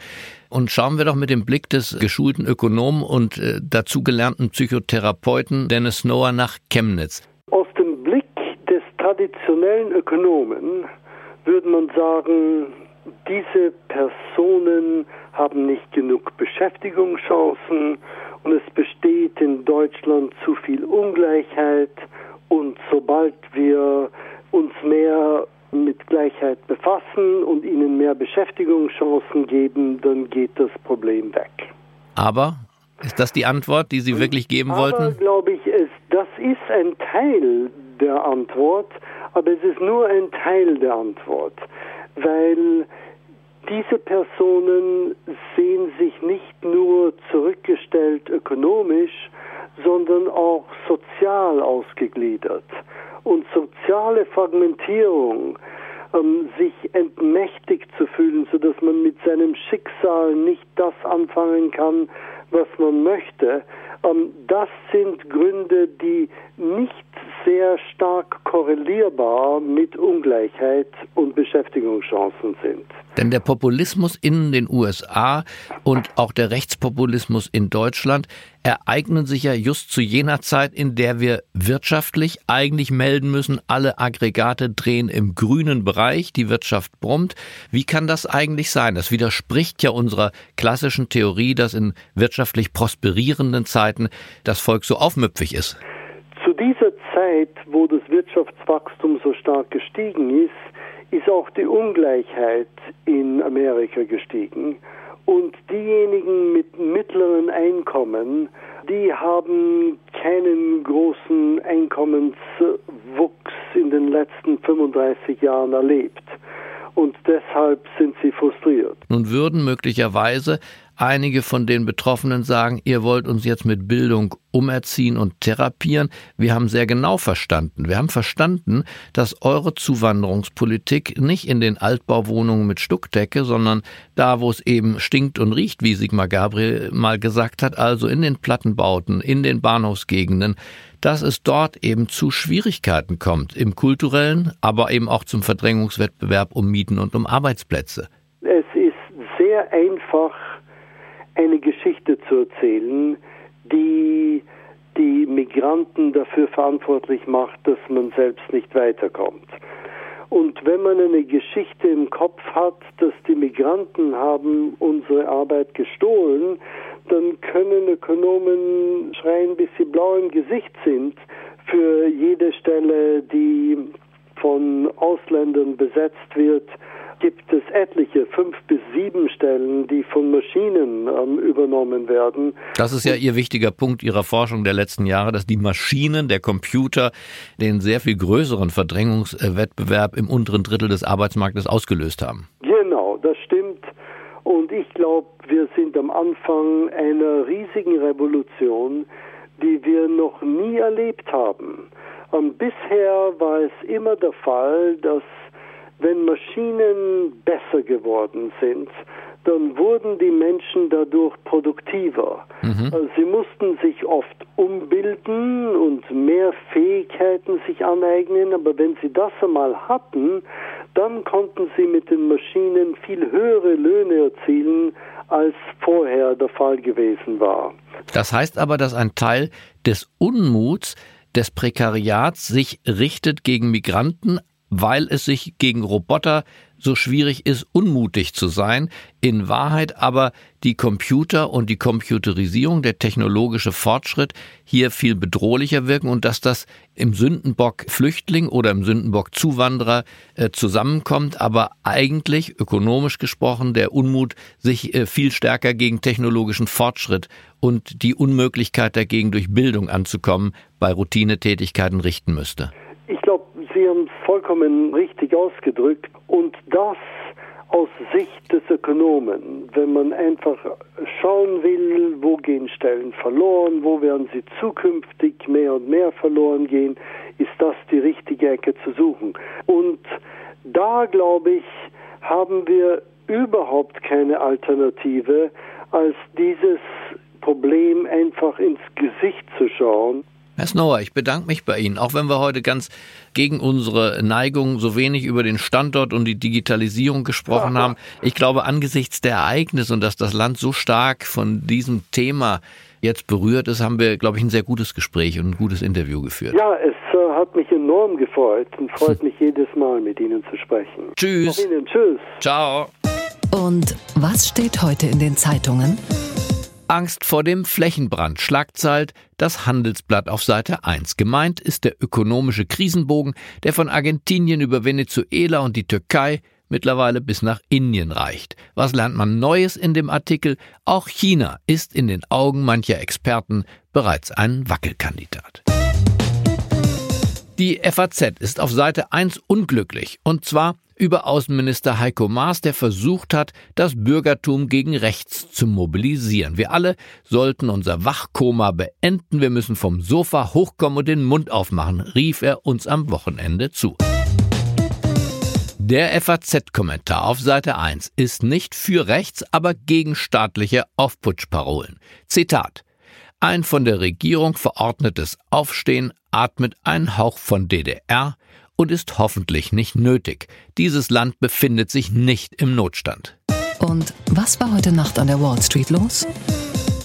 Und 0.48 0.70
schauen 0.70 0.96
wir 0.96 1.04
doch 1.04 1.16
mit 1.16 1.30
dem 1.30 1.44
Blick 1.44 1.68
des 1.68 1.98
geschulten 1.98 2.46
Ökonomen 2.46 3.02
und 3.02 3.36
äh, 3.38 3.60
dazu 3.60 4.04
gelernten 4.04 4.50
Psychotherapeuten 4.50 5.66
Dennis 5.66 5.98
Snower 5.98 6.30
nach 6.30 6.58
Chemnitz. 6.70 7.28
Traditionellen 9.06 9.92
Ökonomen 9.92 10.84
würde 11.44 11.68
man 11.68 11.88
sagen, 11.94 12.72
diese 13.28 13.72
Personen 13.86 15.06
haben 15.32 15.66
nicht 15.66 15.92
genug 15.92 16.36
Beschäftigungschancen 16.38 17.98
und 18.42 18.52
es 18.52 18.74
besteht 18.74 19.40
in 19.40 19.64
Deutschland 19.64 20.34
zu 20.44 20.56
viel 20.56 20.82
Ungleichheit 20.84 21.92
und 22.48 22.76
sobald 22.90 23.34
wir 23.52 24.10
uns 24.50 24.72
mehr 24.82 25.46
mit 25.70 26.04
Gleichheit 26.08 26.64
befassen 26.66 27.44
und 27.44 27.64
ihnen 27.64 27.98
mehr 27.98 28.14
Beschäftigungschancen 28.14 29.46
geben, 29.46 30.00
dann 30.00 30.28
geht 30.30 30.50
das 30.56 30.70
Problem 30.82 31.32
weg. 31.34 31.50
Aber 32.16 32.56
ist 33.04 33.20
das 33.20 33.32
die 33.32 33.46
Antwort, 33.46 33.92
die 33.92 34.00
Sie 34.00 34.18
wirklich 34.18 34.48
geben 34.48 34.72
Aber 34.72 34.80
wollten? 34.80 35.18
glaube 35.18 35.52
ich, 35.52 35.66
es, 35.66 35.88
das 36.10 36.26
ist 36.38 36.70
ein 36.70 36.96
Teil 36.98 37.70
der 38.00 38.24
Antwort, 38.24 38.90
aber 39.34 39.52
es 39.52 39.62
ist 39.62 39.80
nur 39.80 40.06
ein 40.06 40.30
Teil 40.30 40.78
der 40.78 40.94
Antwort, 40.94 41.58
weil 42.16 42.86
diese 43.68 43.98
Personen 43.98 45.16
sehen 45.56 45.92
sich 45.98 46.20
nicht 46.22 46.64
nur 46.64 47.12
zurückgestellt 47.30 48.28
ökonomisch, 48.30 49.30
sondern 49.84 50.28
auch 50.28 50.64
sozial 50.88 51.60
ausgegliedert. 51.60 52.64
Und 53.24 53.44
soziale 53.52 54.24
Fragmentierung, 54.26 55.58
ähm, 56.14 56.48
sich 56.56 56.72
entmächtigt 56.94 57.90
zu 57.98 58.06
fühlen, 58.06 58.46
sodass 58.52 58.80
man 58.80 59.02
mit 59.02 59.16
seinem 59.24 59.54
Schicksal 59.54 60.34
nicht 60.34 60.66
das 60.76 60.94
anfangen 61.04 61.70
kann, 61.72 62.08
was 62.50 62.68
man 62.78 63.02
möchte, 63.02 63.64
das 64.46 64.68
sind 64.92 65.28
Gründe, 65.28 65.88
die 65.88 66.28
nicht 66.56 66.92
sehr 67.44 67.78
stark 67.94 68.42
korrelierbar 68.44 69.60
mit 69.60 69.96
Ungleichheit 69.96 70.88
und 71.14 71.34
Beschäftigungschancen 71.34 72.56
sind. 72.62 72.84
Denn 73.16 73.30
der 73.30 73.40
Populismus 73.40 74.16
in 74.16 74.52
den 74.52 74.68
USA 74.68 75.44
und 75.84 76.10
auch 76.16 76.32
der 76.32 76.50
Rechtspopulismus 76.50 77.48
in 77.50 77.70
Deutschland 77.70 78.26
ereignen 78.62 79.26
sich 79.26 79.44
ja 79.44 79.54
just 79.54 79.92
zu 79.92 80.00
jener 80.00 80.40
Zeit, 80.40 80.74
in 80.74 80.96
der 80.96 81.20
wir 81.20 81.44
wirtschaftlich 81.54 82.38
eigentlich 82.48 82.90
melden 82.90 83.30
müssen, 83.30 83.60
alle 83.68 83.98
Aggregate 83.98 84.68
drehen 84.70 85.08
im 85.08 85.36
grünen 85.36 85.84
Bereich, 85.84 86.32
die 86.32 86.48
Wirtschaft 86.48 86.98
brummt. 87.00 87.36
Wie 87.70 87.84
kann 87.84 88.08
das 88.08 88.26
eigentlich 88.26 88.72
sein? 88.72 88.96
Das 88.96 89.12
widerspricht 89.12 89.84
ja 89.84 89.90
unserer 89.90 90.32
klassischen 90.56 91.08
Theorie, 91.08 91.54
dass 91.54 91.74
in 91.74 91.94
wirtschaftlich 92.16 92.72
prosperierenden 92.72 93.66
Zeiten 93.66 93.85
das 94.44 94.60
Volk 94.60 94.84
so 94.84 94.96
aufmüpfig 94.96 95.54
ist. 95.54 95.78
Zu 96.44 96.52
dieser 96.52 96.92
Zeit, 97.14 97.50
wo 97.66 97.86
das 97.86 98.00
Wirtschaftswachstum 98.08 99.20
so 99.24 99.32
stark 99.34 99.70
gestiegen 99.70 100.44
ist, 100.44 100.50
ist 101.10 101.28
auch 101.28 101.48
die 101.50 101.66
Ungleichheit 101.66 102.68
in 103.04 103.42
Amerika 103.42 104.02
gestiegen. 104.02 104.76
Und 105.24 105.56
diejenigen 105.70 106.52
mit 106.52 106.78
mittleren 106.78 107.50
Einkommen, 107.50 108.48
die 108.88 109.12
haben 109.12 109.98
keinen 110.12 110.84
großen 110.84 111.60
Einkommenswuchs 111.64 113.52
in 113.74 113.90
den 113.90 114.08
letzten 114.08 114.58
35 114.58 115.42
Jahren 115.42 115.72
erlebt. 115.72 116.22
Und 116.94 117.16
deshalb 117.26 117.84
sind 117.98 118.14
sie 118.22 118.30
frustriert. 118.32 118.96
Nun 119.08 119.28
würden 119.28 119.64
möglicherweise 119.64 120.60
Einige 120.98 121.42
von 121.42 121.66
den 121.66 121.84
Betroffenen 121.84 122.42
sagen, 122.42 122.80
ihr 122.84 123.02
wollt 123.02 123.28
uns 123.28 123.44
jetzt 123.44 123.66
mit 123.66 123.86
Bildung 123.86 124.34
umerziehen 124.50 125.18
und 125.18 125.38
therapieren. 125.42 126.08
Wir 126.38 126.54
haben 126.54 126.68
sehr 126.68 126.86
genau 126.86 127.18
verstanden. 127.18 127.86
Wir 127.86 127.98
haben 127.98 128.08
verstanden, 128.08 128.84
dass 129.12 129.42
eure 129.42 129.74
Zuwanderungspolitik 129.74 131.20
nicht 131.20 131.48
in 131.48 131.60
den 131.60 131.76
Altbauwohnungen 131.76 132.66
mit 132.66 132.80
Stuckdecke, 132.80 133.44
sondern 133.44 133.82
da, 134.14 134.40
wo 134.40 134.48
es 134.48 134.64
eben 134.64 134.98
stinkt 134.98 135.38
und 135.38 135.52
riecht, 135.52 135.82
wie 135.82 135.94
Sigmar 135.94 136.28
Gabriel 136.28 136.88
mal 136.94 137.18
gesagt 137.18 137.62
hat, 137.62 137.76
also 137.76 138.08
in 138.08 138.22
den 138.22 138.36
Plattenbauten, 138.36 139.20
in 139.20 139.42
den 139.42 139.60
Bahnhofsgegenden, 139.60 140.56
dass 141.02 141.20
es 141.20 141.42
dort 141.42 141.84
eben 141.84 142.08
zu 142.08 142.30
Schwierigkeiten 142.30 143.18
kommt, 143.18 143.54
im 143.54 143.74
kulturellen, 143.74 144.52
aber 144.62 144.90
eben 144.90 145.10
auch 145.10 145.24
zum 145.24 145.42
Verdrängungswettbewerb 145.42 146.52
um 146.52 146.70
Mieten 146.70 146.98
und 146.98 147.14
um 147.14 147.26
Arbeitsplätze. 147.26 148.08
Es 148.40 148.64
ist 148.74 148.94
sehr 149.38 149.70
einfach, 149.72 150.32
eine 151.36 151.58
Geschichte 151.58 152.18
zu 152.28 152.40
erzählen, 152.40 153.16
die 153.64 154.42
die 154.96 155.26
Migranten 155.26 156.12
dafür 156.12 156.48
verantwortlich 156.48 157.26
macht, 157.26 157.58
dass 157.64 157.78
man 157.88 158.12
selbst 158.16 158.50
nicht 158.52 158.74
weiterkommt. 158.74 159.48
Und 160.28 160.58
wenn 160.64 160.82
man 160.82 160.98
eine 160.98 161.22
Geschichte 161.22 161.88
im 161.88 162.10
Kopf 162.10 162.42
hat, 162.42 162.78
dass 162.98 163.12
die 163.28 163.34
Migranten 163.34 164.14
haben 164.14 164.74
unsere 164.80 165.28
Arbeit 165.28 165.74
gestohlen, 165.74 166.58
dann 167.08 167.40
können 167.40 167.88
Ökonomen 167.88 169.14
schreien, 169.14 169.54
bis 169.56 169.68
sie 169.78 169.84
blau 169.84 170.16
im 170.16 170.30
Gesicht 170.30 170.72
sind 170.84 171.16
für 171.66 172.08
jede 172.08 172.52
Stelle, 172.54 173.22
die 173.22 173.78
von 174.36 174.90
Ausländern 174.96 175.76
besetzt 175.76 176.34
wird 176.34 176.68
gibt 177.26 177.52
es 177.52 177.62
etliche, 177.72 178.24
fünf 178.26 178.56
bis 178.68 178.78
sieben 178.94 179.28
Stellen, 179.28 179.88
die 179.88 180.04
von 180.04 180.30
Maschinen 180.30 181.08
ähm, 181.08 181.40
übernommen 181.40 182.08
werden. 182.08 182.54
Das 182.76 182.92
ist 182.92 183.04
ja 183.04 183.16
Ihr 183.16 183.34
wichtiger 183.34 183.72
Punkt 183.72 184.04
Ihrer 184.04 184.22
Forschung 184.22 184.62
der 184.62 184.74
letzten 184.74 185.06
Jahre, 185.06 185.32
dass 185.32 185.44
die 185.44 185.56
Maschinen, 185.56 186.28
der 186.28 186.38
Computer, 186.38 187.10
den 187.60 187.80
sehr 187.80 187.98
viel 187.98 188.16
größeren 188.16 188.70
Verdrängungswettbewerb 188.70 190.16
im 190.16 190.30
unteren 190.30 190.62
Drittel 190.62 190.88
des 190.88 191.02
Arbeitsmarktes 191.02 191.66
ausgelöst 191.66 192.22
haben. 192.22 192.46
Genau, 192.62 193.18
das 193.20 193.36
stimmt. 193.38 193.84
Und 194.44 194.70
ich 194.70 194.88
glaube, 194.90 195.26
wir 195.48 195.66
sind 195.74 195.98
am 195.98 196.12
Anfang 196.12 196.90
einer 196.90 197.44
riesigen 197.44 197.98
Revolution, 197.98 199.04
die 199.60 199.84
wir 199.84 200.06
noch 200.06 200.40
nie 200.42 200.76
erlebt 200.76 201.26
haben. 201.32 201.90
Und 202.30 202.56
bisher 202.56 203.32
war 203.40 203.62
es 203.62 203.72
immer 203.88 204.14
der 204.14 204.32
Fall, 204.44 204.96
dass 204.98 205.24
wenn 205.98 206.24
Maschinen 206.24 207.32
besser 207.44 207.82
geworden 207.82 208.52
sind, 208.60 208.88
dann 209.44 209.78
wurden 209.78 210.18
die 210.18 210.30
Menschen 210.30 210.90
dadurch 210.90 211.34
produktiver. 211.44 212.44
Mhm. 212.62 212.90
Also 212.92 213.08
sie 213.16 213.24
mussten 213.24 213.78
sich 213.80 214.04
oft 214.04 214.36
umbilden 214.56 215.68
und 215.76 216.10
mehr 216.10 216.52
Fähigkeiten 216.72 217.60
sich 217.66 217.84
aneignen, 217.84 218.52
aber 218.52 218.76
wenn 218.76 218.96
sie 219.00 219.12
das 219.12 219.32
einmal 219.40 219.76
hatten, 219.88 220.42
dann 220.94 221.22
konnten 221.24 221.70
sie 221.76 221.86
mit 221.86 222.10
den 222.10 222.26
Maschinen 222.26 222.96
viel 223.06 223.30
höhere 223.30 223.74
Löhne 223.74 224.32
erzielen, 224.32 224.92
als 225.28 225.54
vorher 225.80 226.34
der 226.34 226.48
Fall 226.48 226.78
gewesen 226.78 227.38
war. 227.38 227.72
Das 228.12 228.32
heißt 228.32 228.58
aber, 228.58 228.76
dass 228.76 228.94
ein 228.94 229.14
Teil 229.14 229.50
des 229.86 230.10
Unmuts 230.18 230.96
des 231.36 231.50
Prekariats 231.50 232.48
sich 232.48 232.80
richtet 232.86 233.44
gegen 233.44 233.70
Migranten, 233.70 234.40
weil 234.80 235.06
es 235.08 235.24
sich 235.24 235.54
gegen 235.58 235.82
Roboter 235.82 236.44
so 236.78 236.94
schwierig 236.94 237.46
ist, 237.46 237.66
unmutig 237.72 238.34
zu 238.34 238.48
sein, 238.48 238.90
in 239.20 239.48
Wahrheit 239.48 239.96
aber 239.96 240.32
die 240.62 240.74
Computer 240.74 241.50
und 241.50 241.70
die 241.70 241.78
Computerisierung, 241.78 242.82
der 242.82 242.98
technologische 242.98 243.72
Fortschritt 243.72 244.34
hier 244.64 244.90
viel 244.90 245.14
bedrohlicher 245.14 245.86
wirken 245.86 246.08
und 246.08 246.24
dass 246.24 246.40
das 246.40 246.66
im 246.94 247.14
Sündenbock 247.14 247.86
Flüchtling 247.88 248.48
oder 248.48 248.70
im 248.70 248.84
Sündenbock 248.84 249.34
Zuwanderer 249.34 250.04
äh, 250.34 250.50
zusammenkommt, 250.50 251.40
aber 251.40 251.70
eigentlich 251.82 252.60
ökonomisch 252.60 253.18
gesprochen 253.18 253.72
der 253.72 253.92
Unmut 253.92 254.34
sich 254.58 254.94
äh, 254.94 255.06
viel 255.06 255.32
stärker 255.32 255.72
gegen 255.72 256.00
technologischen 256.02 256.66
Fortschritt 256.66 257.28
und 257.60 258.02
die 258.02 258.14
Unmöglichkeit 258.14 258.96
dagegen 258.96 259.30
durch 259.30 259.52
Bildung 259.52 259.88
anzukommen 259.88 260.52
bei 260.78 260.92
Routinetätigkeiten 260.92 262.00
richten 262.00 262.34
müsste. 262.34 262.70
Ich 263.08 263.20
glaube, 263.22 263.44
Sie 263.72 263.88
haben 263.88 264.04
es 264.04 264.15
vollkommen 264.36 264.92
richtig 264.92 265.34
ausgedrückt. 265.34 266.10
Und 266.26 266.54
das 266.66 266.96
aus 267.68 267.88
Sicht 268.12 268.52
des 268.52 268.62
Ökonomen, 268.68 269.68
wenn 269.72 269.94
man 269.94 270.12
einfach 270.12 270.58
schauen 271.20 271.62
will, 271.62 272.16
wo 272.20 272.36
gehen 272.36 272.68
Stellen 272.68 273.12
verloren, 273.14 273.82
wo 273.82 274.00
werden 274.02 274.28
sie 274.32 274.44
zukünftig 274.60 275.48
mehr 275.48 275.74
und 275.74 275.88
mehr 275.88 276.12
verloren 276.12 276.66
gehen, 276.66 276.96
ist 277.38 277.50
das 277.58 277.74
die 277.90 277.98
richtige 277.98 278.50
Ecke 278.50 278.74
zu 278.84 278.92
suchen. 278.92 279.32
Und 279.64 280.00
da, 280.64 281.06
glaube 281.06 281.52
ich, 281.52 281.64
haben 282.20 282.68
wir 282.68 283.02
überhaupt 283.26 284.02
keine 284.02 284.38
Alternative, 284.38 285.50
als 285.92 286.14
dieses 286.36 286.78
Problem 287.40 288.06
einfach 288.06 288.58
ins 288.58 288.80
Gesicht 288.96 289.46
zu 289.56 289.68
schauen 289.68 290.24
Herr 290.56 290.66
Snower, 290.66 291.00
ich 291.00 291.12
bedanke 291.12 291.46
mich 291.46 291.64
bei 291.64 291.78
Ihnen, 291.78 291.98
auch 291.98 292.14
wenn 292.14 292.26
wir 292.26 292.38
heute 292.38 292.62
ganz 292.62 292.88
gegen 293.34 293.60
unsere 293.60 294.22
Neigung 294.22 294.78
so 294.78 294.96
wenig 294.96 295.24
über 295.24 295.42
den 295.42 295.58
Standort 295.58 296.14
und 296.14 296.24
die 296.24 296.36
Digitalisierung 296.36 297.24
gesprochen 297.24 297.76
haben. 297.78 297.96
Ich 298.22 298.34
glaube, 298.34 298.64
angesichts 298.64 299.20
der 299.20 299.32
Ereignisse 299.32 299.92
und 299.92 300.00
dass 300.00 300.16
das 300.16 300.32
Land 300.32 300.56
so 300.56 300.72
stark 300.72 301.24
von 301.24 301.66
diesem 301.66 302.04
Thema 302.10 302.60
jetzt 303.02 303.26
berührt 303.26 303.68
ist, 303.68 303.82
haben 303.82 304.00
wir, 304.00 304.16
glaube 304.16 304.38
ich, 304.38 304.44
ein 304.44 304.50
sehr 304.50 304.62
gutes 304.62 304.94
Gespräch 304.94 305.38
und 305.38 305.50
ein 305.50 305.56
gutes 305.56 305.82
Interview 305.82 306.22
geführt. 306.22 306.54
Ja, 306.56 306.74
es 306.76 306.94
äh, 307.14 307.34
hat 307.34 307.54
mich 307.54 307.70
enorm 307.70 308.16
gefreut 308.16 308.68
und 308.78 308.90
freut 308.98 309.22
mich 309.22 309.34
jedes 309.38 309.68
Mal, 309.76 310.00
mit 310.00 310.18
Ihnen 310.20 310.42
zu 310.50 310.56
sprechen. 310.56 311.12
Tschüss. 311.16 311.64
Ihnen. 311.64 311.84
Tschüss. 311.86 312.18
Ciao. 312.40 312.88
Und 313.50 313.94
was 314.16 314.48
steht 314.48 314.82
heute 314.82 315.06
in 315.06 315.18
den 315.18 315.36
Zeitungen? 315.36 315.98
Angst 316.88 317.24
vor 317.24 317.42
dem 317.42 317.64
Flächenbrand 317.64 318.40
schlagzeilt 318.40 319.12
das 319.38 319.66
Handelsblatt 319.66 320.28
auf 320.28 320.44
Seite 320.44 320.84
1. 320.84 321.16
Gemeint 321.16 321.60
ist 321.60 321.84
der 321.84 321.96
ökonomische 322.00 322.64
Krisenbogen, 322.64 323.34
der 323.64 323.72
von 323.72 323.88
Argentinien 323.88 324.60
über 324.60 324.84
Venezuela 324.84 325.60
und 325.60 325.76
die 325.76 325.86
Türkei 325.86 326.42
mittlerweile 326.68 327.20
bis 327.20 327.42
nach 327.42 327.60
Indien 327.68 328.12
reicht. 328.12 328.56
Was 328.74 328.92
lernt 328.92 329.16
man 329.16 329.38
Neues 329.38 329.76
in 329.76 329.94
dem 329.94 330.10
Artikel? 330.10 330.56
Auch 330.84 331.08
China 331.08 331.58
ist 331.66 331.94
in 331.94 332.08
den 332.08 332.22
Augen 332.28 332.62
mancher 332.62 333.00
Experten 333.00 333.64
bereits 333.92 334.30
ein 334.30 334.68
Wackelkandidat. 334.68 335.62
Die 337.58 337.80
FAZ 337.82 338.38
ist 338.38 338.60
auf 338.60 338.70
Seite 338.70 339.12
1 339.12 339.40
unglücklich, 339.46 340.20
und 340.22 340.44
zwar 340.44 340.76
über 340.96 341.26
Außenminister 341.26 341.98
Heiko 341.98 342.28
Maas, 342.28 342.60
der 342.60 342.74
versucht 342.74 343.34
hat, 343.34 343.52
das 343.74 343.92
Bürgertum 343.96 344.68
gegen 344.68 344.96
rechts 344.96 345.50
zu 345.52 345.66
mobilisieren. 345.66 346.56
Wir 346.56 346.72
alle 346.72 346.96
sollten 347.22 347.68
unser 347.68 348.04
Wachkoma 348.04 348.72
beenden, 348.72 349.40
wir 349.40 349.50
müssen 349.50 349.76
vom 349.76 350.00
Sofa 350.00 350.54
hochkommen 350.54 350.98
und 350.98 351.08
den 351.08 351.22
Mund 351.22 351.50
aufmachen, 351.50 352.00
rief 352.00 352.42
er 352.42 352.66
uns 352.66 352.86
am 352.86 353.10
Wochenende 353.10 353.70
zu. 353.70 353.96
Der 355.78 356.20
FAZ-Kommentar 356.20 357.24
auf 357.24 357.38
Seite 357.38 357.78
1 357.78 358.10
ist 358.16 358.42
nicht 358.42 358.74
für 358.74 359.06
rechts, 359.06 359.44
aber 359.52 359.72
gegen 359.72 360.16
staatliche 360.16 360.82
Aufputschparolen. 360.96 362.00
Zitat. 362.26 362.82
Ein 363.38 363.62
von 363.62 363.84
der 363.84 364.00
Regierung 364.00 364.56
verordnetes 364.56 365.38
Aufstehen 365.50 366.12
atmet 366.32 366.74
einen 366.82 367.18
Hauch 367.18 367.38
von 367.38 367.68
DDR, 367.68 368.36
und 368.76 368.90
ist 368.90 369.18
hoffentlich 369.18 369.72
nicht 369.72 369.96
nötig. 369.96 370.48
Dieses 370.78 371.10
Land 371.10 371.40
befindet 371.40 371.90
sich 371.90 372.10
nicht 372.10 372.54
im 372.60 372.74
Notstand. 372.74 373.36
Und 373.78 374.14
was 374.30 374.60
war 374.60 374.72
heute 374.72 374.92
Nacht 374.92 375.18
an 375.18 375.26
der 375.26 375.40
Wall 375.40 375.60
Street 375.60 375.90
los? 375.90 376.26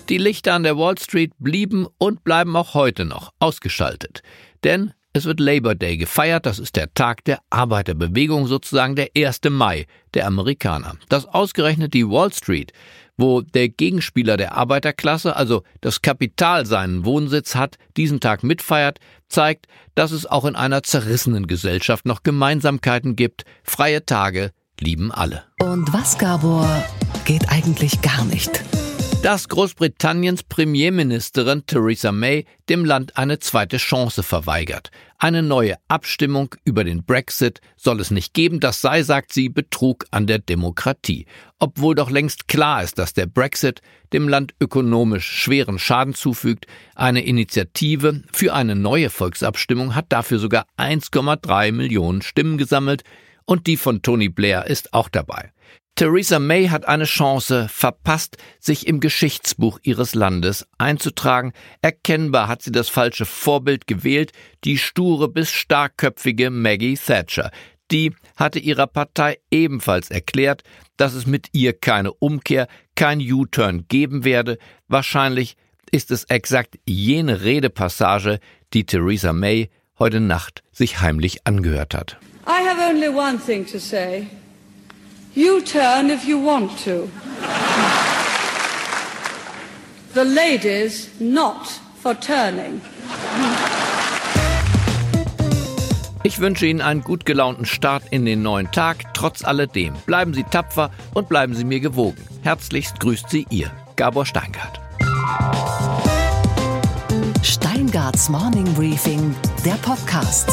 Die 0.09 0.17
Lichter 0.17 0.53
an 0.53 0.63
der 0.63 0.77
Wall 0.77 0.97
Street 0.97 1.31
blieben 1.39 1.87
und 1.97 2.23
bleiben 2.23 2.55
auch 2.55 2.73
heute 2.73 3.05
noch 3.05 3.31
ausgeschaltet. 3.39 4.21
Denn 4.63 4.93
es 5.13 5.25
wird 5.25 5.41
Labor 5.41 5.75
Day 5.75 5.97
gefeiert, 5.97 6.45
das 6.45 6.59
ist 6.59 6.77
der 6.77 6.93
Tag 6.93 7.25
der 7.25 7.39
Arbeiterbewegung, 7.49 8.47
sozusagen 8.47 8.95
der 8.95 9.09
1. 9.15 9.41
Mai 9.49 9.85
der 10.13 10.25
Amerikaner. 10.25 10.95
Dass 11.09 11.25
ausgerechnet 11.25 11.93
die 11.93 12.07
Wall 12.07 12.31
Street, 12.31 12.71
wo 13.17 13.41
der 13.41 13.67
Gegenspieler 13.67 14.37
der 14.37 14.55
Arbeiterklasse, 14.55 15.35
also 15.35 15.63
das 15.81 16.01
Kapital 16.01 16.65
seinen 16.65 17.03
Wohnsitz 17.03 17.55
hat, 17.55 17.77
diesen 17.97 18.21
Tag 18.21 18.43
mitfeiert, 18.43 18.99
zeigt, 19.31 19.67
dass 19.95 20.11
es 20.11 20.25
auch 20.25 20.45
in 20.45 20.55
einer 20.55 20.83
zerrissenen 20.83 21.47
Gesellschaft 21.47 22.05
noch 22.05 22.23
Gemeinsamkeiten 22.23 23.15
gibt. 23.15 23.45
Freie 23.63 24.05
Tage 24.05 24.51
lieben 24.79 25.11
alle. 25.11 25.43
Und 25.59 25.93
was, 25.93 26.17
Gabor, 26.17 26.67
geht 27.25 27.49
eigentlich 27.49 28.01
gar 28.01 28.25
nicht? 28.25 28.63
Dass 29.21 29.47
Großbritanniens 29.49 30.41
Premierministerin 30.41 31.63
Theresa 31.67 32.11
May 32.11 32.45
dem 32.69 32.85
Land 32.85 33.17
eine 33.17 33.37
zweite 33.37 33.77
Chance 33.77 34.23
verweigert. 34.23 34.89
Eine 35.19 35.43
neue 35.43 35.75
Abstimmung 35.87 36.55
über 36.65 36.83
den 36.83 37.03
Brexit 37.03 37.61
soll 37.77 37.99
es 37.99 38.09
nicht 38.09 38.33
geben, 38.33 38.59
das 38.59 38.81
sei, 38.81 39.03
sagt 39.03 39.31
sie, 39.31 39.49
Betrug 39.49 40.05
an 40.09 40.25
der 40.25 40.39
Demokratie. 40.39 41.27
Obwohl 41.59 41.93
doch 41.93 42.09
längst 42.09 42.47
klar 42.47 42.81
ist, 42.81 42.97
dass 42.97 43.13
der 43.13 43.27
Brexit 43.27 43.81
dem 44.11 44.27
Land 44.27 44.55
ökonomisch 44.59 45.27
schweren 45.27 45.77
Schaden 45.77 46.15
zufügt, 46.15 46.65
eine 46.95 47.23
Initiative 47.23 48.23
für 48.33 48.55
eine 48.55 48.75
neue 48.75 49.11
Volksabstimmung 49.11 49.93
hat 49.93 50.07
dafür 50.09 50.39
sogar 50.39 50.65
1,3 50.79 51.71
Millionen 51.71 52.23
Stimmen 52.23 52.57
gesammelt 52.57 53.03
und 53.45 53.67
die 53.67 53.77
von 53.77 54.01
Tony 54.01 54.29
Blair 54.29 54.65
ist 54.65 54.95
auch 54.95 55.09
dabei. 55.09 55.51
Theresa 56.01 56.39
May 56.39 56.67
hat 56.67 56.87
eine 56.87 57.03
Chance 57.03 57.67
verpasst, 57.69 58.37
sich 58.59 58.87
im 58.87 59.01
Geschichtsbuch 59.01 59.77
ihres 59.83 60.15
Landes 60.15 60.65
einzutragen. 60.79 61.53
Erkennbar 61.83 62.47
hat 62.47 62.63
sie 62.63 62.71
das 62.71 62.89
falsche 62.89 63.27
Vorbild 63.27 63.85
gewählt, 63.85 64.31
die 64.63 64.79
sture 64.79 65.27
bis 65.27 65.51
starkköpfige 65.51 66.49
Maggie 66.49 66.97
Thatcher. 66.97 67.51
Die 67.91 68.15
hatte 68.35 68.57
ihrer 68.57 68.87
Partei 68.87 69.37
ebenfalls 69.51 70.09
erklärt, 70.09 70.63
dass 70.97 71.13
es 71.13 71.27
mit 71.27 71.49
ihr 71.51 71.73
keine 71.73 72.11
Umkehr, 72.13 72.67
kein 72.95 73.19
U-Turn 73.19 73.85
geben 73.87 74.23
werde. 74.23 74.57
Wahrscheinlich 74.87 75.55
ist 75.91 76.09
es 76.09 76.23
exakt 76.23 76.79
jene 76.83 77.43
Redepassage, 77.43 78.39
die 78.73 78.87
Theresa 78.87 79.33
May 79.33 79.69
heute 79.99 80.19
Nacht 80.19 80.63
sich 80.71 80.99
heimlich 80.99 81.45
angehört 81.45 81.93
hat. 81.93 82.17
I 82.47 82.67
have 82.67 82.81
only 82.81 83.09
one 83.09 83.37
thing 83.37 83.67
to 83.67 83.77
say. 83.77 84.25
You 85.33 85.61
turn 85.61 86.09
if 86.09 86.25
you 86.27 86.37
want 86.37 86.77
to. 86.83 87.09
The 90.13 90.25
ladies 90.25 91.09
not 91.21 91.67
for 92.01 92.19
turning. 92.19 92.81
Ich 96.23 96.39
wünsche 96.39 96.65
Ihnen 96.65 96.81
einen 96.81 97.01
gut 97.01 97.25
gelaunten 97.25 97.65
Start 97.65 98.03
in 98.11 98.25
den 98.25 98.41
neuen 98.41 98.69
Tag. 98.73 99.13
Trotz 99.13 99.45
alledem 99.45 99.93
bleiben 100.05 100.33
Sie 100.33 100.43
tapfer 100.43 100.91
und 101.13 101.29
bleiben 101.29 101.55
Sie 101.55 101.63
mir 101.63 101.79
gewogen. 101.79 102.21
Herzlichst 102.41 102.99
grüßt 102.99 103.29
Sie 103.29 103.45
Ihr 103.49 103.71
Gabor 103.95 104.25
Steingart. 104.25 104.81
Steingarts 107.41 108.27
Morning 108.27 108.71
Briefing, 108.73 109.33
der 109.63 109.75
Podcast. 109.75 110.49